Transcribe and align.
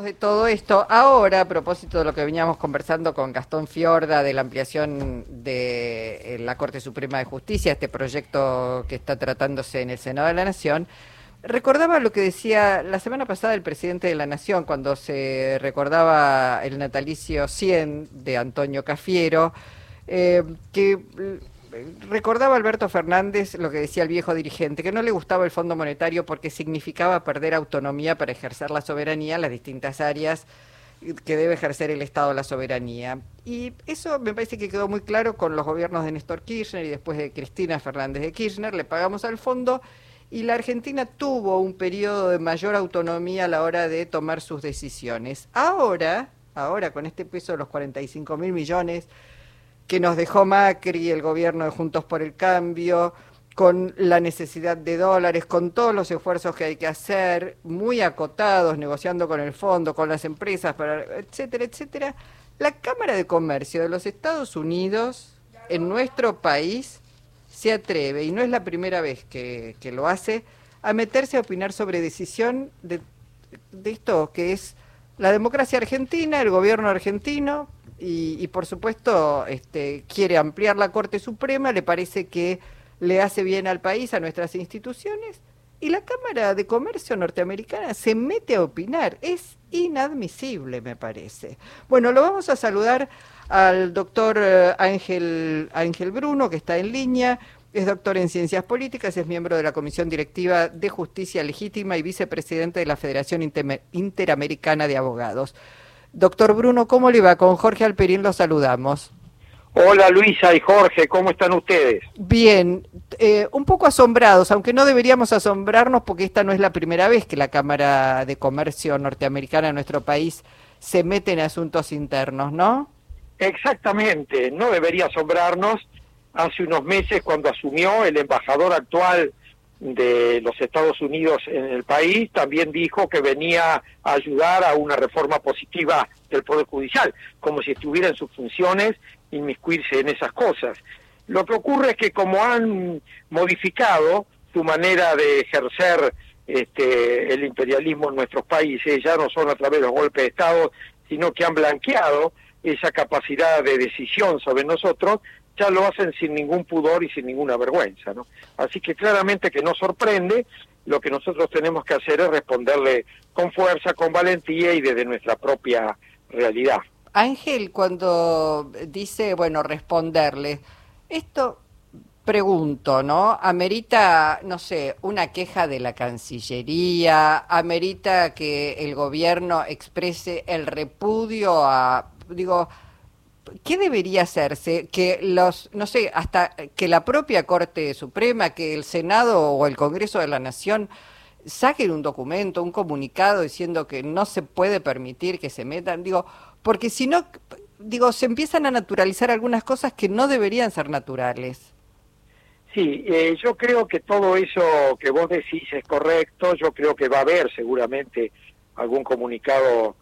De 0.00 0.14
todo 0.14 0.46
esto 0.46 0.86
ahora 0.88 1.42
a 1.42 1.44
propósito 1.44 1.98
de 1.98 2.04
lo 2.04 2.14
que 2.14 2.24
veníamos 2.24 2.56
conversando 2.56 3.12
con 3.12 3.30
Gastón 3.30 3.66
Fiorda 3.66 4.22
de 4.22 4.32
la 4.32 4.40
ampliación 4.40 5.26
de 5.28 6.36
eh, 6.36 6.38
la 6.38 6.56
Corte 6.56 6.80
Suprema 6.80 7.18
de 7.18 7.26
Justicia, 7.26 7.72
este 7.72 7.90
proyecto 7.90 8.86
que 8.88 8.94
está 8.94 9.18
tratándose 9.18 9.82
en 9.82 9.90
el 9.90 9.98
Senado 9.98 10.28
de 10.28 10.34
la 10.34 10.46
Nación. 10.46 10.86
Recordaba 11.42 12.00
lo 12.00 12.10
que 12.10 12.22
decía 12.22 12.82
la 12.82 13.00
semana 13.00 13.26
pasada 13.26 13.52
el 13.52 13.60
presidente 13.60 14.06
de 14.06 14.14
la 14.14 14.24
Nación 14.24 14.64
cuando 14.64 14.96
se 14.96 15.58
recordaba 15.60 16.64
el 16.64 16.78
natalicio 16.78 17.46
100 17.46 18.24
de 18.24 18.38
Antonio 18.38 18.86
Cafiero, 18.86 19.52
eh, 20.06 20.42
que 20.72 21.38
recordaba 22.08 22.56
Alberto 22.56 22.88
Fernández 22.88 23.54
lo 23.54 23.70
que 23.70 23.78
decía 23.78 24.02
el 24.02 24.08
viejo 24.08 24.34
dirigente, 24.34 24.82
que 24.82 24.92
no 24.92 25.02
le 25.02 25.10
gustaba 25.10 25.44
el 25.44 25.50
Fondo 25.50 25.76
Monetario 25.76 26.26
porque 26.26 26.50
significaba 26.50 27.24
perder 27.24 27.54
autonomía 27.54 28.16
para 28.18 28.32
ejercer 28.32 28.70
la 28.70 28.80
soberanía 28.80 29.36
en 29.36 29.40
las 29.40 29.50
distintas 29.50 30.00
áreas 30.00 30.46
que 31.24 31.36
debe 31.36 31.54
ejercer 31.54 31.90
el 31.90 32.02
Estado 32.02 32.32
la 32.32 32.44
soberanía. 32.44 33.20
Y 33.44 33.72
eso 33.86 34.18
me 34.18 34.34
parece 34.34 34.56
que 34.56 34.68
quedó 34.68 34.88
muy 34.88 35.00
claro 35.00 35.36
con 35.36 35.56
los 35.56 35.66
gobiernos 35.66 36.04
de 36.04 36.12
Néstor 36.12 36.42
Kirchner 36.42 36.84
y 36.84 36.90
después 36.90 37.18
de 37.18 37.32
Cristina 37.32 37.80
Fernández 37.80 38.22
de 38.22 38.32
Kirchner, 38.32 38.74
le 38.74 38.84
pagamos 38.84 39.24
al 39.24 39.38
fondo 39.38 39.82
y 40.30 40.44
la 40.44 40.54
Argentina 40.54 41.06
tuvo 41.06 41.58
un 41.60 41.74
periodo 41.74 42.30
de 42.30 42.38
mayor 42.38 42.74
autonomía 42.74 43.46
a 43.46 43.48
la 43.48 43.62
hora 43.62 43.88
de 43.88 44.06
tomar 44.06 44.40
sus 44.40 44.62
decisiones. 44.62 45.48
Ahora, 45.52 46.30
ahora 46.54 46.92
con 46.92 47.06
este 47.06 47.24
peso 47.24 47.52
de 47.52 47.58
los 47.58 47.68
45 47.68 48.36
mil 48.36 48.52
millones, 48.52 49.08
que 49.86 50.00
nos 50.00 50.16
dejó 50.16 50.44
Macri, 50.44 51.10
el 51.10 51.22
gobierno 51.22 51.64
de 51.64 51.70
Juntos 51.70 52.04
por 52.04 52.22
el 52.22 52.34
Cambio, 52.34 53.12
con 53.54 53.94
la 53.96 54.20
necesidad 54.20 54.76
de 54.76 54.96
dólares, 54.96 55.44
con 55.44 55.72
todos 55.72 55.94
los 55.94 56.10
esfuerzos 56.10 56.56
que 56.56 56.64
hay 56.64 56.76
que 56.76 56.86
hacer, 56.86 57.56
muy 57.64 58.00
acotados, 58.00 58.78
negociando 58.78 59.28
con 59.28 59.40
el 59.40 59.52
fondo, 59.52 59.94
con 59.94 60.08
las 60.08 60.24
empresas, 60.24 60.74
etcétera, 60.78 61.64
etcétera, 61.64 62.14
la 62.58 62.72
Cámara 62.72 63.14
de 63.14 63.26
Comercio 63.26 63.82
de 63.82 63.88
los 63.88 64.06
Estados 64.06 64.56
Unidos, 64.56 65.34
en 65.68 65.88
nuestro 65.88 66.40
país, 66.40 67.00
se 67.50 67.72
atreve, 67.72 68.24
y 68.24 68.32
no 68.32 68.42
es 68.42 68.48
la 68.48 68.64
primera 68.64 69.00
vez 69.00 69.24
que, 69.28 69.76
lo 69.92 70.06
hace, 70.06 70.44
a 70.80 70.92
meterse 70.92 71.36
a 71.36 71.40
opinar 71.40 71.72
sobre 71.72 72.00
decisión 72.00 72.70
de, 72.82 73.00
de 73.70 73.90
esto 73.90 74.32
que 74.32 74.52
es 74.52 74.74
la 75.18 75.30
democracia 75.30 75.78
argentina, 75.78 76.40
el 76.40 76.50
gobierno 76.50 76.88
argentino, 76.88 77.68
y, 78.04 78.46
por 78.48 78.66
supuesto 78.66 79.46
este, 79.46 80.04
quiere 80.12 80.36
ampliar 80.36 80.76
la 80.76 80.90
Corte 80.90 81.18
Suprema, 81.18 81.72
le 81.72 81.82
parece 81.82 82.26
que 82.26 82.58
le 82.98 83.20
hace 83.20 83.44
bien 83.44 83.66
al 83.66 83.80
país, 83.80 84.12
a 84.14 84.20
nuestras 84.20 84.54
instituciones, 84.54 85.40
y 85.80 85.88
la 85.90 86.04
Cámara 86.04 86.54
de 86.54 86.66
Comercio 86.66 87.16
norteamericana 87.16 87.94
se 87.94 88.14
mete 88.14 88.54
a 88.54 88.62
opinar. 88.62 89.18
Es 89.20 89.56
inadmisible, 89.72 90.80
me 90.80 90.94
parece. 90.94 91.58
Bueno, 91.88 92.12
lo 92.12 92.22
vamos 92.22 92.48
a 92.48 92.54
saludar 92.54 93.08
al 93.48 93.92
doctor 93.92 94.38
eh, 94.40 94.74
Ángel, 94.78 95.68
Ángel 95.72 96.12
Bruno, 96.12 96.48
que 96.48 96.56
está 96.56 96.78
en 96.78 96.92
línea. 96.92 97.40
Es 97.72 97.86
doctor 97.86 98.16
en 98.16 98.28
Ciencias 98.28 98.62
Políticas, 98.62 99.16
es 99.16 99.26
miembro 99.26 99.56
de 99.56 99.62
la 99.64 99.72
Comisión 99.72 100.08
Directiva 100.08 100.68
de 100.68 100.88
Justicia 100.88 101.42
Legítima 101.42 101.96
y 101.96 102.02
vicepresidente 102.02 102.78
de 102.78 102.86
la 102.86 102.96
Federación 102.96 103.42
Interamericana 103.92 104.86
de 104.86 104.96
Abogados. 104.96 105.54
Doctor 106.12 106.54
Bruno, 106.54 106.86
¿cómo 106.86 107.10
le 107.10 107.20
va? 107.20 107.36
Con 107.36 107.56
Jorge 107.56 107.84
Alperín 107.84 108.22
lo 108.22 108.32
saludamos. 108.32 109.12
Hola 109.74 110.10
Luisa 110.10 110.54
y 110.54 110.60
Jorge, 110.60 111.08
¿cómo 111.08 111.30
están 111.30 111.54
ustedes? 111.54 112.02
Bien, 112.18 112.86
eh, 113.18 113.48
un 113.52 113.64
poco 113.64 113.86
asombrados, 113.86 114.50
aunque 114.50 114.74
no 114.74 114.84
deberíamos 114.84 115.32
asombrarnos 115.32 116.02
porque 116.02 116.24
esta 116.24 116.44
no 116.44 116.52
es 116.52 116.60
la 116.60 116.74
primera 116.74 117.08
vez 117.08 117.24
que 117.24 117.36
la 117.36 117.48
Cámara 117.48 118.26
de 118.26 118.36
Comercio 118.36 118.98
norteamericana 118.98 119.68
en 119.68 119.74
nuestro 119.74 120.02
país 120.02 120.44
se 120.78 121.04
mete 121.04 121.32
en 121.32 121.40
asuntos 121.40 121.90
internos, 121.90 122.52
¿no? 122.52 122.90
Exactamente, 123.38 124.50
no 124.50 124.70
debería 124.70 125.06
asombrarnos. 125.06 125.80
Hace 126.34 126.64
unos 126.64 126.84
meses, 126.84 127.22
cuando 127.22 127.48
asumió 127.48 128.04
el 128.04 128.16
embajador 128.18 128.72
actual 128.74 129.32
de 129.82 130.40
los 130.42 130.60
Estados 130.60 131.00
Unidos 131.00 131.42
en 131.48 131.64
el 131.64 131.82
país, 131.82 132.30
también 132.32 132.70
dijo 132.70 133.08
que 133.08 133.20
venía 133.20 133.82
a 134.04 134.12
ayudar 134.12 134.62
a 134.62 134.74
una 134.74 134.94
reforma 134.94 135.40
positiva 135.40 136.08
del 136.30 136.44
Poder 136.44 136.66
Judicial, 136.66 137.12
como 137.40 137.60
si 137.62 137.72
estuviera 137.72 138.06
en 138.06 138.14
sus 138.14 138.30
funciones 138.30 138.92
inmiscuirse 139.32 139.98
en 139.98 140.08
esas 140.08 140.32
cosas. 140.32 140.78
Lo 141.26 141.44
que 141.44 141.54
ocurre 141.54 141.90
es 141.90 141.96
que 141.96 142.12
como 142.12 142.40
han 142.40 143.02
modificado 143.30 144.26
su 144.52 144.62
manera 144.62 145.16
de 145.16 145.40
ejercer 145.40 146.14
este, 146.46 147.34
el 147.34 147.44
imperialismo 147.44 148.10
en 148.10 148.16
nuestros 148.16 148.44
países, 148.44 149.02
ya 149.02 149.16
no 149.16 149.28
son 149.30 149.48
a 149.50 149.56
través 149.56 149.80
de 149.80 149.86
los 149.86 149.92
golpes 149.92 150.22
de 150.22 150.28
Estado, 150.28 150.70
sino 151.08 151.32
que 151.32 151.44
han 151.44 151.54
blanqueado 151.54 152.32
esa 152.62 152.92
capacidad 152.92 153.64
de 153.64 153.78
decisión 153.78 154.38
sobre 154.38 154.62
nosotros, 154.62 155.18
ya 155.56 155.70
lo 155.70 155.86
hacen 155.86 156.12
sin 156.18 156.34
ningún 156.34 156.64
pudor 156.64 157.04
y 157.04 157.10
sin 157.10 157.26
ninguna 157.26 157.56
vergüenza. 157.56 158.14
¿no? 158.14 158.26
Así 158.56 158.80
que 158.80 158.94
claramente 158.94 159.50
que 159.50 159.62
no 159.62 159.74
sorprende, 159.74 160.46
lo 160.86 161.00
que 161.00 161.10
nosotros 161.10 161.48
tenemos 161.50 161.84
que 161.84 161.94
hacer 161.94 162.20
es 162.20 162.28
responderle 162.28 163.06
con 163.32 163.52
fuerza, 163.52 163.94
con 163.94 164.12
valentía 164.12 164.74
y 164.74 164.80
desde 164.80 165.04
nuestra 165.04 165.36
propia 165.36 165.96
realidad. 166.30 166.78
Ángel, 167.12 167.70
cuando 167.70 168.72
dice, 168.88 169.34
bueno, 169.34 169.62
responderle, 169.62 170.60
esto 171.08 171.58
pregunto, 172.24 173.02
¿no? 173.02 173.38
Amerita, 173.40 174.40
no 174.44 174.58
sé, 174.58 174.96
una 175.02 175.32
queja 175.32 175.66
de 175.66 175.80
la 175.80 175.92
Cancillería, 175.94 177.38
amerita 177.48 178.32
que 178.32 178.74
el 178.84 178.94
gobierno 178.94 179.64
exprese 179.66 180.44
el 180.46 180.66
repudio 180.66 181.64
a, 181.64 182.10
digo, 182.28 182.68
¿qué 183.64 183.76
debería 183.78 184.22
hacerse? 184.22 184.88
Que 184.88 185.18
los, 185.22 185.70
no 185.72 185.86
sé, 185.86 186.10
hasta 186.14 186.50
que 186.76 186.88
la 186.88 187.04
propia 187.04 187.44
Corte 187.44 187.94
Suprema, 187.94 188.50
que 188.50 188.74
el 188.74 188.84
Senado 188.84 189.52
o 189.52 189.66
el 189.66 189.76
Congreso 189.76 190.18
de 190.18 190.28
la 190.28 190.38
Nación 190.38 190.88
saquen 191.44 191.90
un 191.90 192.02
documento, 192.02 192.62
un 192.62 192.72
comunicado 192.72 193.42
diciendo 193.42 193.86
que 193.86 194.02
no 194.02 194.24
se 194.24 194.42
puede 194.42 194.80
permitir 194.80 195.38
que 195.38 195.50
se 195.50 195.64
metan, 195.64 196.02
digo, 196.02 196.24
porque 196.62 196.90
si 196.90 197.06
no, 197.06 197.26
digo, 197.78 198.12
se 198.12 198.26
empiezan 198.26 198.66
a 198.66 198.70
naturalizar 198.70 199.30
algunas 199.30 199.64
cosas 199.64 199.92
que 199.92 200.08
no 200.08 200.28
deberían 200.28 200.70
ser 200.70 200.88
naturales. 200.88 201.72
Sí, 202.74 203.04
eh, 203.06 203.36
yo 203.42 203.56
creo 203.56 203.86
que 203.86 204.00
todo 204.00 204.36
eso 204.36 204.96
que 204.98 205.10
vos 205.10 205.28
decís 205.28 205.64
es 205.72 205.84
correcto, 205.84 206.54
yo 206.54 206.72
creo 206.72 206.94
que 206.94 207.08
va 207.08 207.18
a 207.18 207.22
haber 207.22 207.52
seguramente 207.54 208.32
algún 208.76 209.04
comunicado 209.04 209.96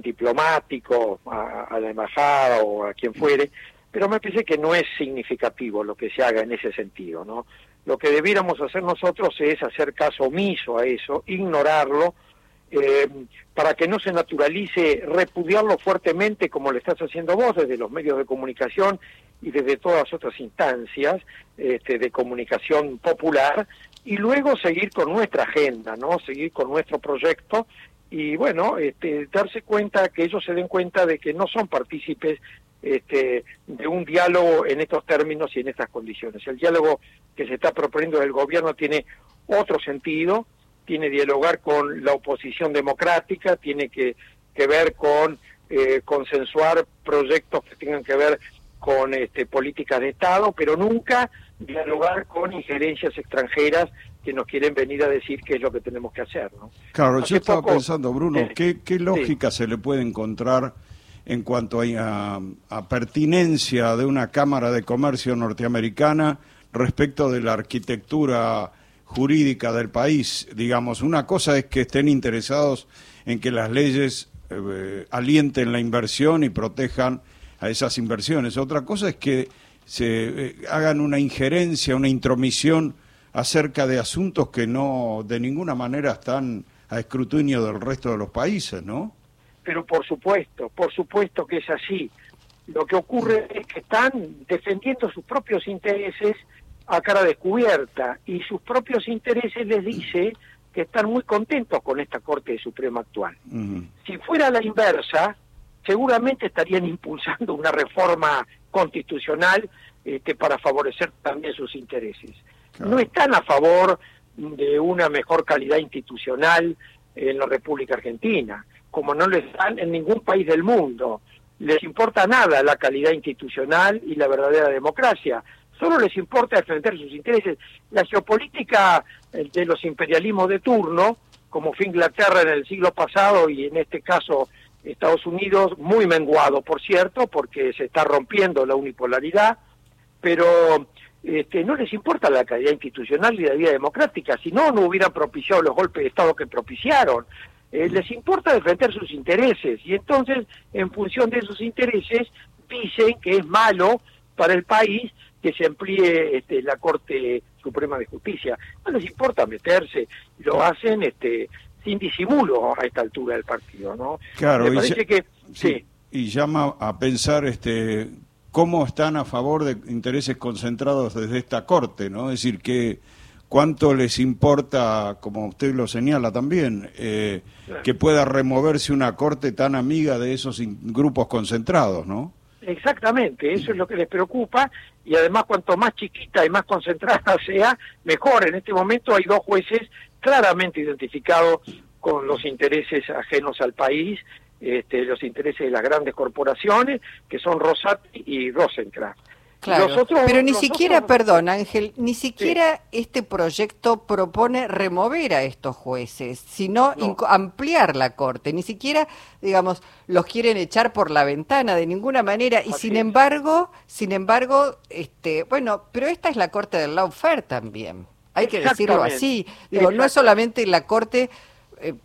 diplomático 0.00 1.20
a, 1.26 1.78
la 1.80 1.90
embajada 1.90 2.62
o 2.62 2.84
a 2.84 2.94
quien 2.94 3.14
fuere, 3.14 3.50
pero 3.90 4.08
me 4.08 4.20
parece 4.20 4.44
que 4.44 4.58
no 4.58 4.74
es 4.74 4.84
significativo 4.98 5.82
lo 5.82 5.94
que 5.94 6.10
se 6.10 6.22
haga 6.22 6.42
en 6.42 6.52
ese 6.52 6.72
sentido, 6.72 7.24
¿no? 7.24 7.46
Lo 7.86 7.96
que 7.96 8.10
debiéramos 8.10 8.60
hacer 8.60 8.82
nosotros 8.82 9.34
es 9.38 9.62
hacer 9.62 9.94
caso 9.94 10.24
omiso 10.24 10.78
a 10.78 10.84
eso, 10.84 11.22
ignorarlo, 11.26 12.14
eh, 12.70 13.08
para 13.54 13.74
que 13.74 13.86
no 13.86 13.98
se 14.00 14.12
naturalice, 14.12 15.02
repudiarlo 15.06 15.78
fuertemente 15.78 16.50
como 16.50 16.72
lo 16.72 16.78
estás 16.78 16.98
haciendo 16.98 17.36
vos 17.36 17.54
desde 17.54 17.76
los 17.78 17.90
medios 17.90 18.18
de 18.18 18.24
comunicación 18.24 18.98
y 19.40 19.52
desde 19.52 19.76
todas 19.76 20.12
otras 20.12 20.38
instancias 20.40 21.22
este, 21.56 21.98
de 21.98 22.10
comunicación 22.10 22.98
popular, 22.98 23.68
y 24.04 24.16
luego 24.16 24.56
seguir 24.56 24.90
con 24.90 25.12
nuestra 25.12 25.44
agenda, 25.44 25.96
¿no? 25.96 26.18
Seguir 26.20 26.52
con 26.52 26.68
nuestro 26.68 26.98
proyecto 26.98 27.66
y 28.18 28.34
bueno, 28.34 28.78
este, 28.78 29.26
darse 29.26 29.60
cuenta, 29.60 30.08
que 30.08 30.24
ellos 30.24 30.42
se 30.42 30.54
den 30.54 30.68
cuenta 30.68 31.04
de 31.04 31.18
que 31.18 31.34
no 31.34 31.46
son 31.46 31.68
partícipes 31.68 32.40
este, 32.80 33.44
de 33.66 33.86
un 33.86 34.06
diálogo 34.06 34.64
en 34.64 34.80
estos 34.80 35.04
términos 35.04 35.54
y 35.54 35.60
en 35.60 35.68
estas 35.68 35.90
condiciones. 35.90 36.40
El 36.46 36.56
diálogo 36.56 36.98
que 37.36 37.46
se 37.46 37.52
está 37.52 37.72
proponiendo 37.72 38.18
del 38.18 38.32
gobierno 38.32 38.72
tiene 38.72 39.04
otro 39.46 39.78
sentido, 39.80 40.46
tiene 40.86 41.10
dialogar 41.10 41.60
con 41.60 42.02
la 42.02 42.14
oposición 42.14 42.72
democrática, 42.72 43.56
tiene 43.56 43.90
que, 43.90 44.16
que 44.54 44.66
ver 44.66 44.94
con 44.94 45.38
eh, 45.68 46.00
consensuar 46.02 46.86
proyectos 47.04 47.64
que 47.64 47.76
tengan 47.76 48.02
que 48.02 48.16
ver 48.16 48.40
con 48.78 49.12
este, 49.12 49.44
políticas 49.44 50.00
de 50.00 50.08
Estado, 50.08 50.52
pero 50.52 50.74
nunca 50.74 51.30
dialogar 51.58 52.26
con 52.26 52.54
injerencias 52.54 53.18
extranjeras 53.18 53.90
que 54.26 54.32
nos 54.32 54.46
quieren 54.46 54.74
venir 54.74 55.04
a 55.04 55.08
decir 55.08 55.40
qué 55.40 55.54
es 55.54 55.60
lo 55.60 55.70
que 55.70 55.80
tenemos 55.80 56.12
que 56.12 56.22
hacer. 56.22 56.50
¿no? 56.58 56.72
Claro, 56.90 57.24
yo 57.24 57.36
estaba 57.36 57.62
pensando, 57.62 58.12
Bruno, 58.12 58.40
¿qué, 58.56 58.98
lógica 58.98 59.52
se 59.52 59.68
le 59.68 59.78
puede 59.78 60.02
encontrar 60.02 60.74
en 61.24 61.42
cuanto 61.42 61.80
a, 61.80 62.40
a, 62.68 62.88
pertinencia 62.88 63.94
de 63.94 64.04
una 64.04 64.32
Cámara 64.32 64.72
de 64.72 64.82
Comercio 64.82 65.36
norteamericana 65.36 66.40
respecto 66.72 67.30
de 67.30 67.40
la 67.40 67.52
arquitectura 67.52 68.72
jurídica 69.04 69.70
del 69.70 69.90
país? 69.90 70.48
Digamos, 70.56 71.02
una 71.02 71.24
cosa 71.24 71.56
es 71.56 71.66
que 71.66 71.82
estén 71.82 72.08
interesados 72.08 72.88
en 73.26 73.38
que 73.38 73.52
las 73.52 73.70
leyes 73.70 74.28
eh, 74.50 75.06
alienten 75.12 75.70
la 75.70 75.78
inversión 75.78 76.42
y 76.42 76.48
protejan 76.48 77.22
a 77.60 77.70
esas 77.70 77.96
inversiones. 77.96 78.56
Otra 78.56 78.84
cosa 78.84 79.08
es 79.08 79.16
que 79.16 79.48
se 79.84 80.46
eh, 80.46 80.56
hagan 80.68 81.00
una 81.00 81.20
injerencia, 81.20 81.94
una 81.94 82.08
intromisión 82.08 82.96
acerca 83.36 83.86
de 83.86 83.98
asuntos 83.98 84.48
que 84.48 84.66
no 84.66 85.22
de 85.24 85.38
ninguna 85.38 85.74
manera 85.74 86.12
están 86.12 86.64
a 86.88 86.98
escrutinio 86.98 87.64
del 87.64 87.80
resto 87.80 88.10
de 88.10 88.18
los 88.18 88.30
países, 88.30 88.82
¿no? 88.82 89.12
pero 89.66 89.84
por 89.84 90.06
supuesto, 90.06 90.68
por 90.68 90.92
supuesto 90.92 91.44
que 91.44 91.56
es 91.56 91.68
así. 91.68 92.08
Lo 92.68 92.86
que 92.86 92.94
ocurre 92.94 93.48
es 93.52 93.66
que 93.66 93.80
están 93.80 94.12
defendiendo 94.48 95.10
sus 95.10 95.24
propios 95.24 95.66
intereses 95.66 96.36
a 96.86 97.00
cara 97.00 97.24
descubierta 97.24 98.20
y 98.24 98.40
sus 98.42 98.60
propios 98.60 99.08
intereses 99.08 99.66
les 99.66 99.84
dice 99.84 100.32
que 100.72 100.82
están 100.82 101.06
muy 101.06 101.24
contentos 101.24 101.82
con 101.82 101.98
esta 101.98 102.20
Corte 102.20 102.56
Suprema 102.58 103.00
actual. 103.00 103.36
Si 104.06 104.16
fuera 104.18 104.50
la 104.50 104.64
inversa, 104.64 105.36
seguramente 105.84 106.46
estarían 106.46 106.84
impulsando 106.86 107.54
una 107.54 107.72
reforma 107.72 108.46
constitucional 108.70 109.68
este, 110.04 110.36
para 110.36 110.58
favorecer 110.58 111.10
también 111.22 111.54
sus 111.54 111.74
intereses. 111.74 112.30
No 112.78 112.98
están 112.98 113.34
a 113.34 113.42
favor 113.42 113.98
de 114.36 114.78
una 114.78 115.08
mejor 115.08 115.44
calidad 115.44 115.78
institucional 115.78 116.76
en 117.14 117.38
la 117.38 117.46
República 117.46 117.94
Argentina, 117.94 118.64
como 118.90 119.14
no 119.14 119.26
les 119.26 119.50
dan 119.54 119.78
en 119.78 119.92
ningún 119.92 120.20
país 120.20 120.46
del 120.46 120.62
mundo. 120.62 121.22
Les 121.58 121.82
importa 121.82 122.26
nada 122.26 122.62
la 122.62 122.76
calidad 122.76 123.12
institucional 123.12 124.00
y 124.04 124.14
la 124.14 124.28
verdadera 124.28 124.68
democracia. 124.68 125.42
Solo 125.78 125.98
les 125.98 126.16
importa 126.16 126.56
defender 126.56 126.96
sus 126.98 127.12
intereses. 127.12 127.58
La 127.90 128.04
geopolítica 128.04 129.04
eh, 129.32 129.48
de 129.52 129.64
los 129.64 129.82
imperialismos 129.84 130.48
de 130.48 130.60
turno, 130.60 131.18
como 131.48 131.72
fue 131.72 131.86
Inglaterra 131.86 132.42
en 132.42 132.48
el 132.48 132.66
siglo 132.66 132.92
pasado 132.92 133.48
y 133.48 133.66
en 133.66 133.76
este 133.76 134.02
caso 134.02 134.48
Estados 134.84 135.26
Unidos, 135.26 135.76
muy 135.78 136.06
menguado, 136.06 136.62
por 136.62 136.80
cierto, 136.80 137.26
porque 137.26 137.72
se 137.72 137.86
está 137.86 138.04
rompiendo 138.04 138.64
la 138.64 138.76
unipolaridad, 138.76 139.58
pero 140.20 140.88
este, 141.26 141.64
no 141.64 141.74
les 141.74 141.92
importa 141.92 142.30
la 142.30 142.44
calidad 142.44 142.70
institucional 142.70 143.34
y 143.34 143.44
la 143.44 143.54
vida 143.54 143.72
democrática, 143.72 144.38
si 144.40 144.52
no, 144.52 144.70
no 144.70 144.82
hubieran 144.82 145.12
propiciado 145.12 145.60
los 145.60 145.74
golpes 145.74 146.04
de 146.04 146.08
Estado 146.08 146.36
que 146.36 146.46
propiciaron. 146.46 147.26
Eh, 147.72 147.88
les 147.88 148.08
importa 148.12 148.54
defender 148.54 148.92
sus 148.92 149.10
intereses 149.10 149.80
y 149.84 149.94
entonces, 149.94 150.46
en 150.72 150.88
función 150.92 151.28
de 151.28 151.38
esos 151.38 151.60
intereses, 151.60 152.28
dicen 152.68 153.18
que 153.20 153.38
es 153.38 153.46
malo 153.46 154.00
para 154.36 154.54
el 154.54 154.62
país 154.62 155.10
que 155.42 155.52
se 155.52 155.66
amplíe 155.66 156.36
este, 156.36 156.62
la 156.62 156.76
Corte 156.76 157.42
Suprema 157.60 157.98
de 157.98 158.06
Justicia. 158.06 158.56
No 158.84 158.92
les 158.92 159.04
importa 159.04 159.46
meterse, 159.46 160.06
lo 160.38 160.62
hacen 160.62 161.02
este, 161.02 161.48
sin 161.82 161.98
disimulo 161.98 162.72
a 162.80 162.86
esta 162.86 163.00
altura 163.00 163.34
del 163.34 163.44
partido, 163.44 163.96
¿no? 163.96 164.20
Claro, 164.36 164.72
y, 164.72 165.04
que, 165.04 165.24
sí. 165.52 165.84
y 166.12 166.28
llama 166.28 166.76
a 166.78 166.96
pensar 166.96 167.44
este 167.46 168.08
cómo 168.56 168.86
están 168.86 169.18
a 169.18 169.26
favor 169.26 169.64
de 169.64 169.72
intereses 169.92 170.38
concentrados 170.38 171.12
desde 171.12 171.36
esta 171.36 171.66
Corte, 171.66 172.08
¿no? 172.08 172.30
Es 172.30 172.40
decir, 172.40 172.58
que 172.58 173.00
cuánto 173.50 173.92
les 173.92 174.18
importa, 174.18 175.18
como 175.20 175.46
usted 175.46 175.74
lo 175.74 175.86
señala 175.86 176.32
también, 176.32 176.88
eh, 176.96 177.42
que 177.84 177.92
pueda 177.92 178.24
removerse 178.24 178.94
una 178.94 179.14
Corte 179.14 179.52
tan 179.52 179.74
amiga 179.74 180.18
de 180.18 180.32
esos 180.32 180.62
grupos 180.84 181.26
concentrados, 181.26 182.06
¿no? 182.06 182.32
Exactamente, 182.62 183.52
eso 183.52 183.72
es 183.72 183.76
lo 183.76 183.86
que 183.86 183.96
les 183.96 184.08
preocupa 184.08 184.70
y 185.04 185.14
además 185.14 185.44
cuanto 185.44 185.76
más 185.76 185.94
chiquita 185.94 186.42
y 186.46 186.48
más 186.48 186.64
concentrada 186.64 187.36
sea, 187.44 187.78
mejor. 188.04 188.48
En 188.48 188.54
este 188.54 188.72
momento 188.72 189.14
hay 189.14 189.24
dos 189.24 189.40
jueces 189.40 189.82
claramente 190.18 190.80
identificados 190.80 191.58
con 192.00 192.26
los 192.26 192.42
intereses 192.46 193.04
ajenos 193.10 193.60
al 193.60 193.74
país 193.74 194.18
este, 194.60 195.04
los 195.04 195.22
intereses 195.22 195.66
de 195.66 195.70
las 195.70 195.82
grandes 195.82 196.14
corporaciones, 196.14 197.00
que 197.28 197.38
son 197.38 197.60
Rosati 197.60 198.22
y 198.26 198.50
Rosenkrantz. 198.50 199.20
Claro, 199.60 200.06
pero 200.26 200.42
ni 200.42 200.54
siquiera, 200.54 201.06
perdón 201.06 201.48
Ángel, 201.48 201.92
ni 201.96 202.14
siquiera 202.14 202.82
este 202.92 203.24
proyecto 203.24 204.06
propone 204.06 204.68
remover 204.68 205.34
a 205.34 205.42
estos 205.42 205.74
jueces, 205.74 206.38
sino 206.38 206.94
ampliar 207.26 207.96
la 207.96 208.14
corte, 208.14 208.52
ni 208.52 208.62
siquiera, 208.62 209.08
digamos, 209.42 209.82
los 210.06 210.24
quieren 210.26 210.56
echar 210.56 210.92
por 210.92 211.10
la 211.10 211.24
ventana 211.24 211.74
de 211.74 211.86
ninguna 211.86 212.22
manera. 212.22 212.62
Y 212.64 212.74
sin 212.74 212.96
embargo, 212.96 213.72
sin 213.86 214.12
embargo, 214.12 214.76
este, 214.88 215.42
bueno, 215.44 215.84
pero 215.90 216.06
esta 216.06 216.28
es 216.28 216.36
la 216.36 216.50
corte 216.50 216.76
del 216.76 216.94
lawfare 216.94 217.42
también, 217.42 218.06
hay 218.34 218.46
que 218.46 218.60
decirlo 218.60 219.02
así, 219.02 219.46
digo, 219.70 219.90
no 219.90 220.04
es 220.04 220.12
solamente 220.12 220.64
la 220.66 220.86
corte 220.86 221.30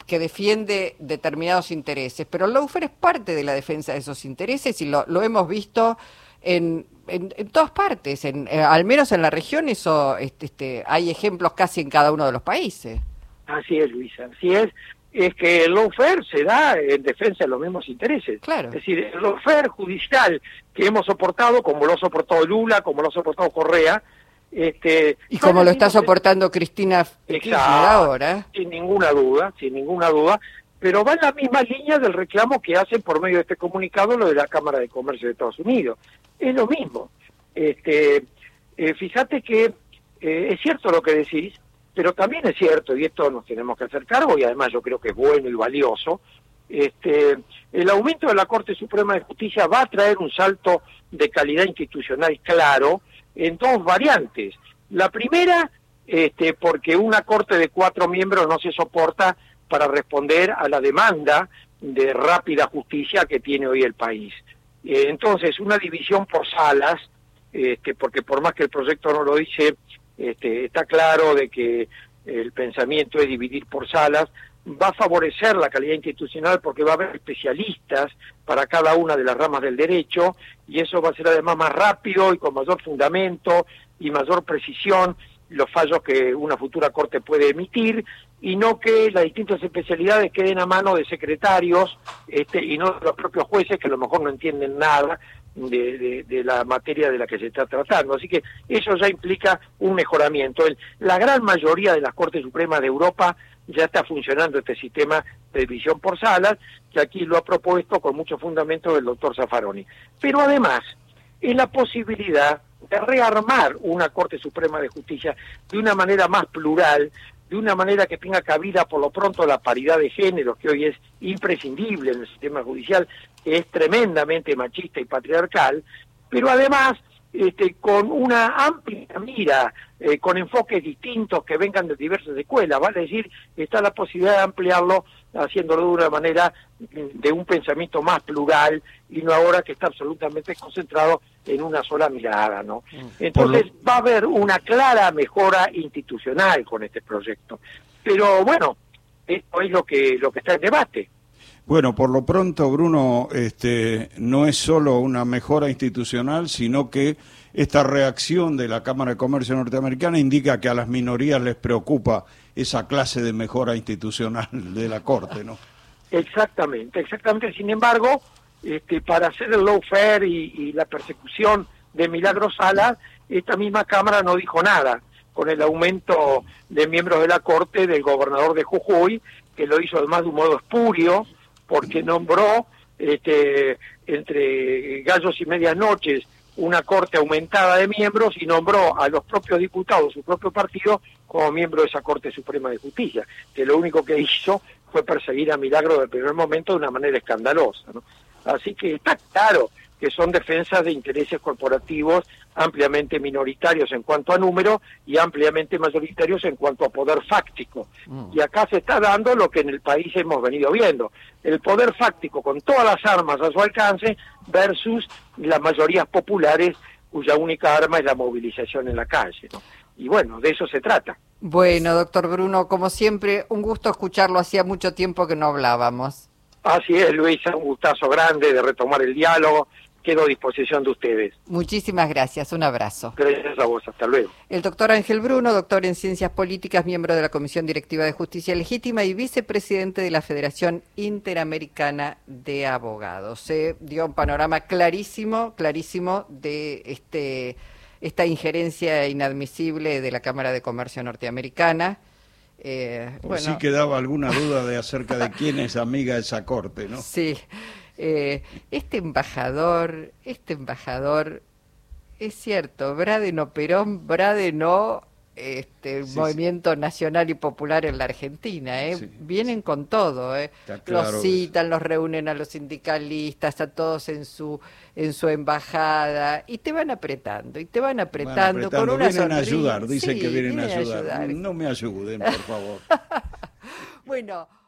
que 0.06 0.20
defiende 0.20 0.96
determinados 1.00 1.72
intereses, 1.72 2.28
pero 2.30 2.48
Laufer 2.48 2.84
es 2.84 2.90
parte 2.90 3.36
de 3.36 3.44
la 3.44 3.54
defensa 3.54 3.94
de 3.94 4.00
esos 4.00 4.26
intereses 4.26 4.82
y 4.82 4.86
lo, 4.86 5.06
lo 5.08 5.22
hemos 5.22 5.48
visto 5.48 5.98
en, 6.42 6.86
en, 7.08 7.30
todas 7.50 7.72
partes, 7.72 8.26
en, 8.26 8.48
eh, 8.48 8.62
al 8.62 8.84
menos 8.84 9.12
en 9.12 9.22
la 9.22 9.30
región 9.30 9.70
eso 9.70 10.18
este, 10.18 10.48
este, 10.48 10.84
hay 10.88 11.10
ejemplos 11.10 11.54
casi 11.54 11.82
en 11.82 11.90
cada 11.90 12.12
uno 12.12 12.26
de 12.26 12.32
los 12.32 12.42
países. 12.42 13.00
Así 13.48 13.78
es, 13.78 13.92
Luisa, 13.92 14.30
así 14.36 14.54
es. 14.54 14.70
Es 15.12 15.36
que 15.36 15.66
el 15.66 15.74
lawfare 15.74 16.24
se 16.24 16.44
da 16.44 16.80
en 16.80 17.04
defensa 17.04 17.44
de 17.44 17.50
los 17.50 17.60
mismos 17.60 17.88
intereses. 17.90 18.40
Claro. 18.40 18.70
Es 18.70 18.76
decir, 18.76 19.00
el 19.14 19.22
lawfare 19.22 19.68
judicial 19.68 20.42
que 20.74 20.86
hemos 20.86 21.06
soportado, 21.06 21.62
como 21.62 21.86
lo 21.86 21.94
ha 21.94 21.98
soportado 21.98 22.46
Lula, 22.46 22.82
como 22.82 23.02
lo 23.02 23.10
ha 23.10 23.12
soportado 23.12 23.50
Correa, 23.50 24.02
este, 24.52 25.18
y 25.30 25.38
como 25.38 25.64
lo 25.64 25.72
está 25.72 25.90
soportando 25.90 26.52
Cristina 26.52 27.06
Kirchner 27.28 27.56
ahora. 27.56 28.48
Sin 28.54 28.70
ninguna 28.70 29.12
duda, 29.12 29.54
sin 29.60 29.74
ninguna 29.74 30.10
duda, 30.10 30.40
pero 30.80 31.04
va 31.04 31.14
en 31.14 31.20
la 31.22 31.32
misma 31.32 31.62
línea 31.62 32.00
del 32.00 32.14
reclamo 32.14 32.62
que 32.62 32.76
hacen 32.76 33.02
por 33.02 33.22
medio 33.22 33.38
de 33.38 33.42
este 33.44 33.56
comunicado 33.56 34.18
lo 34.18 34.28
de 34.28 34.36
la 34.36 34.48
Cámara 34.48 34.80
de 34.80 34.90
Comercio 34.90 35.28
de 35.28 35.34
Estados 35.34 35.60
Unidos. 35.60 35.98
Es 36.38 36.54
lo 36.54 36.68
mismo. 36.68 37.10
Este, 37.56 38.26
eh, 38.78 38.94
fíjate 38.96 39.42
que 39.42 39.74
eh, 40.20 40.48
es 40.52 40.60
cierto 40.62 40.92
lo 40.92 41.02
que 41.02 41.16
decís, 41.16 41.54
pero 41.94 42.14
también 42.14 42.46
es 42.48 42.56
cierto, 42.58 42.96
y 42.96 43.06
esto 43.06 43.30
nos 43.30 43.46
tenemos 43.46 43.78
que 43.78 43.86
hacer 43.86 44.06
cargo, 44.06 44.38
y 44.38 44.44
además 44.44 44.70
yo 44.72 44.82
creo 44.82 45.00
que 45.00 45.10
es 45.10 45.16
bueno 45.16 45.50
y 45.50 45.54
valioso, 45.54 46.22
este, 46.68 47.38
el 47.74 47.90
aumento 47.90 48.28
de 48.28 48.36
la 48.36 48.46
Corte 48.46 48.74
Suprema 48.76 49.14
de 49.14 49.22
Justicia 49.22 49.68
va 49.68 49.82
a 49.82 49.86
traer 49.88 50.18
un 50.18 50.32
salto 50.32 50.84
de 51.12 51.30
calidad 51.30 51.66
institucional 51.66 52.40
claro, 52.42 53.02
en 53.36 53.58
dos 53.58 53.84
variantes. 53.84 54.56
La 54.90 55.10
primera, 55.10 55.70
este, 56.06 56.54
porque 56.54 56.96
una 56.96 57.22
corte 57.22 57.58
de 57.58 57.70
cuatro 57.70 58.08
miembros 58.08 58.48
no 58.48 58.60
se 58.60 58.72
soporta 58.72 59.38
para 59.68 59.88
responder 59.88 60.52
a 60.52 60.68
la 60.68 60.82
demanda 60.82 61.50
de 61.80 62.14
rápida 62.14 62.68
justicia 62.68 63.26
que 63.26 63.40
tiene 63.40 63.68
hoy 63.68 63.84
el 63.84 63.94
país. 63.94 64.34
Eh, 64.84 65.06
entonces, 65.08 65.60
una 65.60 65.78
división 65.78 66.26
por 66.26 66.48
salas, 66.48 66.96
este, 67.54 67.96
porque 67.96 68.22
por 68.22 68.42
más 68.42 68.54
que 68.54 68.64
el 68.64 68.70
proyecto 68.70 69.12
no 69.14 69.24
lo 69.24 69.36
dice, 69.36 69.76
este, 70.18 70.66
está 70.66 70.86
claro 70.86 71.34
de 71.34 71.50
que 71.50 71.88
el 72.26 72.52
pensamiento 72.52 73.18
es 73.20 73.28
dividir 73.28 73.66
por 73.66 73.90
salas, 73.90 74.28
va 74.68 74.90
a 74.90 74.94
favorecer 74.94 75.56
la 75.56 75.70
calidad 75.70 75.96
institucional 75.96 76.62
porque 76.62 76.84
va 76.84 76.92
a 76.92 76.94
haber 76.94 77.16
especialistas 77.16 78.12
para 78.46 78.68
cada 78.68 78.96
una 78.96 79.16
de 79.16 79.24
las 79.24 79.36
ramas 79.36 79.62
del 79.62 79.76
derecho 79.76 80.36
y 80.68 80.80
eso 80.80 81.02
va 81.02 81.10
a 81.10 81.14
ser 81.14 81.28
además 81.28 81.58
más 81.58 81.72
rápido 81.72 82.34
y 82.34 82.38
con 82.38 82.54
mayor 82.54 82.82
fundamento 82.82 83.66
y 84.00 84.12
mayor 84.12 84.44
precisión 84.44 85.16
los 85.50 85.70
fallos 85.70 86.02
que 86.02 86.34
una 86.34 86.58
futura 86.58 86.92
corte 86.92 87.22
puede 87.22 87.50
emitir 87.50 88.06
y 88.40 88.56
no 88.56 88.80
que 88.80 89.12
las 89.12 89.24
distintas 89.24 89.62
especialidades 89.62 90.32
queden 90.32 90.60
a 90.60 90.66
mano 90.66 90.96
de 90.96 91.06
secretarios 91.06 91.98
este, 92.28 92.64
y 92.64 92.78
no 92.78 92.92
de 92.94 93.06
los 93.06 93.16
propios 93.16 93.46
jueces 93.46 93.78
que 93.78 93.88
a 93.88 93.92
lo 93.92 93.98
mejor 93.98 94.22
no 94.22 94.30
entienden 94.30 94.78
nada 94.78 95.20
de, 95.54 96.24
de, 96.28 96.44
la 96.44 96.64
materia 96.64 97.12
de 97.12 97.18
la 97.18 97.28
que 97.28 97.38
se 97.38 97.48
está 97.48 97.66
tratando. 97.66 98.16
Así 98.16 98.28
que 98.28 98.42
eso 98.70 98.96
ya 98.96 99.10
implica 99.10 99.60
un 99.80 99.94
mejoramiento. 99.94 100.64
la 101.00 101.18
gran 101.20 101.44
mayoría 101.44 101.94
de 101.94 102.02
las 102.02 102.14
Cortes 102.14 102.42
Supremas 102.42 102.80
de 102.80 102.88
Europa 102.88 103.36
ya 103.72 103.86
está 103.86 104.04
funcionando 104.04 104.60
este 104.60 104.76
sistema 104.76 105.24
de 105.54 105.62
división 105.62 106.00
por 106.00 106.20
salas, 106.20 106.58
que 106.92 107.00
aquí 107.00 107.22
lo 107.22 107.38
ha 107.38 107.44
propuesto 107.44 108.00
con 108.00 108.16
mucho 108.16 108.38
fundamento 108.38 108.98
el 108.98 109.06
doctor 109.06 109.36
Zaffaroni. 109.36 109.86
Pero 110.20 110.42
además, 110.42 110.82
es 111.40 111.56
la 111.56 111.68
posibilidad 111.68 112.62
de 112.90 113.00
rearmar 113.00 113.76
una 113.82 114.10
Corte 114.10 114.38
Suprema 114.38 114.80
de 114.80 114.90
Justicia 114.90 115.36
de 115.70 115.78
una 115.78 115.96
manera 115.96 116.28
más 116.28 116.46
plural, 116.48 117.12
de 117.50 117.56
una 117.58 117.76
manera 117.76 118.06
que 118.06 118.18
tenga 118.18 118.42
cabida 118.42 118.86
por 118.86 119.02
lo 119.02 119.10
pronto 119.10 119.46
la 119.46 119.60
paridad 119.60 119.98
de 119.98 120.10
género, 120.10 120.56
que 120.56 120.70
hoy 120.70 120.86
es 120.86 120.96
imprescindible 121.20 122.12
en 122.12 122.22
el 122.22 122.28
sistema 122.28 122.64
judicial, 122.64 123.08
que 123.44 123.58
es 123.58 123.68
tremendamente 123.68 124.56
machista 124.56 125.00
y 125.00 125.06
patriarcal, 125.06 125.84
pero 126.30 126.50
además 126.50 126.98
este, 127.34 127.76
con 127.76 128.12
una 128.12 128.48
amplia 128.66 129.08
mira, 129.20 129.74
eh, 130.00 130.18
con 130.18 130.38
enfoques 130.38 130.84
distintos 130.84 131.44
que 131.44 131.58
vengan 131.58 131.88
de 131.88 131.96
diversas 131.96 132.38
escuelas, 132.38 132.80
vale 132.80 133.02
decir, 133.02 133.30
está 133.56 133.82
la 133.82 133.94
posibilidad 133.94 134.38
de 134.38 134.44
ampliarlo 134.44 135.06
haciéndolo 135.34 135.84
de 135.84 135.88
una 135.88 136.10
manera 136.10 136.54
de 136.80 137.32
un 137.32 137.46
pensamiento 137.46 138.02
más 138.02 138.22
plural 138.24 138.82
y 139.10 139.22
no 139.22 139.34
ahora 139.34 139.62
que 139.62 139.74
está 139.74 139.88
absolutamente 139.88 140.56
concentrado 140.56 141.22
en 141.46 141.62
una 141.62 141.84
sola 141.84 142.10
mirada, 142.10 142.64
¿no? 142.64 142.84
Mm. 142.92 143.08
Entonces 143.24 143.66
va 143.88 143.96
a 143.96 144.00
haber 144.00 144.26
una 144.26 144.60
clara 144.60 145.12
mejora 145.12 145.70
institucional 145.74 146.66
con 146.66 146.84
este 146.84 147.02
proyecto. 147.02 147.60
Pero 148.04 148.44
bueno, 148.44 148.76
esto 149.28 149.62
es 149.62 149.70
lo 149.70 149.84
que 149.84 150.18
lo 150.20 150.32
que 150.32 150.40
está 150.40 150.56
en 150.56 150.62
debate. 150.62 151.10
Bueno, 151.66 151.96
por 151.96 152.10
lo 152.10 152.26
pronto, 152.26 152.70
Bruno, 152.72 153.30
este, 153.32 154.10
no 154.18 154.46
es 154.46 154.58
solo 154.58 155.00
una 155.00 155.26
mejora 155.26 155.70
institucional, 155.70 156.50
sino 156.50 156.90
que 156.90 157.18
esta 157.54 157.84
reacción 157.84 158.58
de 158.58 158.68
la 158.68 158.84
Cámara 158.84 159.12
de 159.12 159.18
Comercio 159.18 159.56
norteamericana 159.56 160.20
indica 160.20 160.60
que 160.60 160.70
a 160.70 160.74
las 160.74 160.88
minorías 160.88 161.42
les 161.42 161.56
preocupa 161.56 162.26
esa 162.56 162.88
clase 162.88 163.22
de 163.22 163.34
mejora 163.34 163.76
institucional 163.76 164.50
de 164.52 164.90
la 164.90 165.02
Corte, 165.02 165.44
¿no? 165.44 165.58
Exactamente, 166.10 167.00
exactamente. 167.00 167.54
Sin 167.54 167.70
embargo, 167.70 168.22
este, 168.64 169.02
para 169.02 169.28
hacer 169.28 169.54
el 169.54 169.64
lawfare 169.64 170.28
y, 170.28 170.54
y 170.58 170.74
la 170.74 170.86
persecución 170.86 171.68
de 171.94 172.10
Milagro 172.10 172.50
Sala, 172.52 172.98
esta 173.30 173.56
misma 173.56 173.86
Cámara 173.86 174.22
no 174.22 174.36
dijo 174.36 174.62
nada 174.62 175.02
con 175.34 175.50
el 175.50 175.62
aumento 175.62 176.44
de 176.70 176.88
miembros 176.88 177.22
de 177.22 177.28
la 177.28 177.40
Corte 177.40 177.88
del 177.88 178.02
gobernador 178.02 178.54
de 178.54 178.64
Jujuy, 178.64 179.22
que 179.56 179.68
lo 179.68 179.82
hizo 179.82 179.98
además 179.98 180.24
de 180.24 180.30
un 180.30 180.36
modo 180.36 180.58
espurio, 180.58 181.26
porque 181.68 182.04
nombró 182.04 182.66
este, 182.98 183.78
entre 184.06 185.02
gallos 185.04 185.40
y 185.40 185.46
medias 185.46 185.76
noches 185.76 186.26
una 186.58 186.82
corte 186.82 187.18
aumentada 187.18 187.78
de 187.78 187.88
miembros 187.88 188.36
y 188.38 188.46
nombró 188.46 189.00
a 189.00 189.08
los 189.08 189.24
propios 189.24 189.60
diputados, 189.60 190.14
su 190.14 190.22
propio 190.22 190.52
partido, 190.52 191.02
como 191.26 191.52
miembro 191.52 191.82
de 191.82 191.88
esa 191.88 192.02
Corte 192.02 192.32
Suprema 192.32 192.70
de 192.70 192.78
Justicia, 192.78 193.26
que 193.54 193.66
lo 193.66 193.78
único 193.78 194.04
que 194.04 194.20
hizo 194.20 194.62
fue 194.92 195.04
perseguir 195.04 195.52
a 195.52 195.58
Milagro 195.58 196.00
del 196.00 196.10
primer 196.10 196.34
momento 196.34 196.74
de 196.74 196.80
una 196.80 196.92
manera 196.92 197.18
escandalosa. 197.18 197.86
¿no? 197.94 198.04
Así 198.46 198.76
que 198.76 198.96
está 198.96 199.18
claro 199.32 199.70
que 200.00 200.10
son 200.10 200.32
defensas 200.32 200.84
de 200.84 200.92
intereses 200.92 201.40
corporativos 201.40 202.26
ampliamente 202.56 203.20
minoritarios 203.20 203.92
en 203.92 204.04
cuanto 204.04 204.34
a 204.34 204.38
número 204.38 204.82
y 205.06 205.18
ampliamente 205.18 205.80
mayoritarios 205.80 206.44
en 206.46 206.56
cuanto 206.56 206.86
a 206.86 206.90
poder 206.90 207.24
fáctico. 207.24 207.88
Mm. 208.08 208.32
Y 208.34 208.42
acá 208.42 208.68
se 208.70 208.78
está 208.78 209.00
dando 209.00 209.36
lo 209.36 209.50
que 209.50 209.62
en 209.62 209.70
el 209.70 209.82
país 209.82 210.12
hemos 210.16 210.42
venido 210.42 210.72
viendo, 210.72 211.12
el 211.44 211.60
poder 211.60 211.94
fáctico 211.94 212.42
con 212.42 212.60
todas 212.62 212.84
las 212.84 213.06
armas 213.06 213.40
a 213.42 213.52
su 213.52 213.60
alcance 213.60 214.18
versus 214.48 215.08
las 215.38 215.62
mayorías 215.62 216.06
populares 216.08 216.76
cuya 217.12 217.36
única 217.36 217.76
arma 217.76 218.00
es 218.00 218.06
la 218.06 218.16
movilización 218.16 218.88
en 218.88 218.96
la 218.96 219.06
calle. 219.06 219.50
Y 219.98 220.08
bueno, 220.08 220.40
de 220.40 220.50
eso 220.50 220.66
se 220.68 220.80
trata. 220.80 221.18
Bueno, 221.42 221.94
doctor 221.94 222.28
Bruno, 222.28 222.68
como 222.68 222.90
siempre, 222.90 223.46
un 223.50 223.62
gusto 223.62 223.90
escucharlo. 223.90 224.40
Hacía 224.40 224.64
mucho 224.64 224.94
tiempo 224.94 225.28
que 225.28 225.36
no 225.36 225.48
hablábamos. 225.48 226.30
Así 226.64 226.96
es, 226.96 227.12
Luisa, 227.12 227.56
un 227.56 227.64
gustazo 227.64 228.08
grande 228.08 228.54
de 228.54 228.62
retomar 228.62 229.02
el 229.02 229.14
diálogo 229.14 229.68
quedo 230.02 230.24
a 230.24 230.26
disposición 230.26 230.84
de 230.84 230.92
ustedes. 230.92 231.34
Muchísimas 231.48 232.10
gracias, 232.10 232.52
un 232.52 232.64
abrazo. 232.64 233.14
Gracias 233.18 233.58
a 233.60 233.66
vos, 233.66 233.84
hasta 233.88 234.08
luego. 234.08 234.30
El 234.50 234.62
doctor 234.62 234.92
Ángel 234.92 235.22
Bruno, 235.22 235.54
doctor 235.54 235.86
en 235.86 235.96
Ciencias 235.96 236.32
Políticas, 236.32 236.86
miembro 236.86 237.16
de 237.16 237.22
la 237.22 237.30
Comisión 237.30 237.66
Directiva 237.66 238.04
de 238.04 238.12
Justicia 238.12 238.56
Legítima 238.56 239.04
y 239.04 239.14
vicepresidente 239.14 240.02
de 240.02 240.12
la 240.12 240.22
Federación 240.22 240.84
Interamericana 240.96 242.18
de 242.28 242.68
Abogados. 242.68 243.40
Se 243.40 243.76
dio 243.80 244.06
un 244.06 244.14
panorama 244.14 244.62
clarísimo, 244.62 245.56
clarísimo 245.56 246.26
de 246.30 246.84
este 246.86 247.58
esta 248.02 248.26
injerencia 248.26 249.08
inadmisible 249.08 250.02
de 250.02 250.12
la 250.12 250.22
Cámara 250.22 250.52
de 250.52 250.62
Comercio 250.62 251.04
norteamericana. 251.04 252.00
Eh, 252.64 253.18
pues 253.22 253.44
sí 253.44 253.58
quedaba 253.60 253.98
alguna 253.98 254.32
duda 254.32 254.66
de 254.66 254.78
acerca 254.78 255.18
de 255.18 255.32
quién 255.32 255.60
es 255.60 255.76
amiga 255.76 256.16
de 256.16 256.22
esa 256.22 256.46
corte, 256.46 256.88
¿no? 256.88 257.02
Sí. 257.02 257.38
Eh, 258.04 258.42
este 258.72 258.98
embajador, 258.98 260.12
este 260.26 260.54
embajador, 260.54 261.44
es 262.18 262.34
cierto, 262.34 262.96
Brade 262.96 263.32
no 263.32 263.54
Perón, 263.54 264.08
Brade 264.08 264.52
no 264.54 265.04
este 265.36 266.04
movimiento 266.16 266.76
nacional 266.76 267.30
y 267.30 267.36
popular 267.36 267.86
en 267.86 268.00
la 268.00 268.06
Argentina, 268.06 268.84
¿eh? 268.86 268.98
vienen 269.20 269.62
con 269.62 269.86
todo, 269.86 270.36
¿eh? 270.36 270.50
los 270.88 271.22
citan, 271.22 271.70
los 271.70 271.80
reúnen 271.80 272.28
a 272.28 272.34
los 272.34 272.48
sindicalistas, 272.48 273.62
a 273.62 273.68
todos 273.68 274.10
en 274.10 274.26
su 274.26 274.60
en 274.96 275.14
su 275.14 275.28
embajada 275.30 276.44
y 276.48 276.58
te 276.58 276.72
van 276.72 276.90
apretando 276.90 277.60
y 277.60 277.66
te 277.66 277.80
van 277.80 278.00
apretando, 278.00 278.72
con 278.72 278.90
una 278.90 279.10
vienen 279.10 279.32
a 279.32 279.38
ayudar, 279.38 279.88
dicen 279.88 280.20
que 280.20 280.28
vienen, 280.28 280.60
a 280.60 280.64
ayudar. 280.64 281.30
No 281.30 281.54
me 281.54 281.68
ayuden, 281.68 282.20
por 282.20 282.34
favor. 282.34 282.80
bueno. 284.06 284.61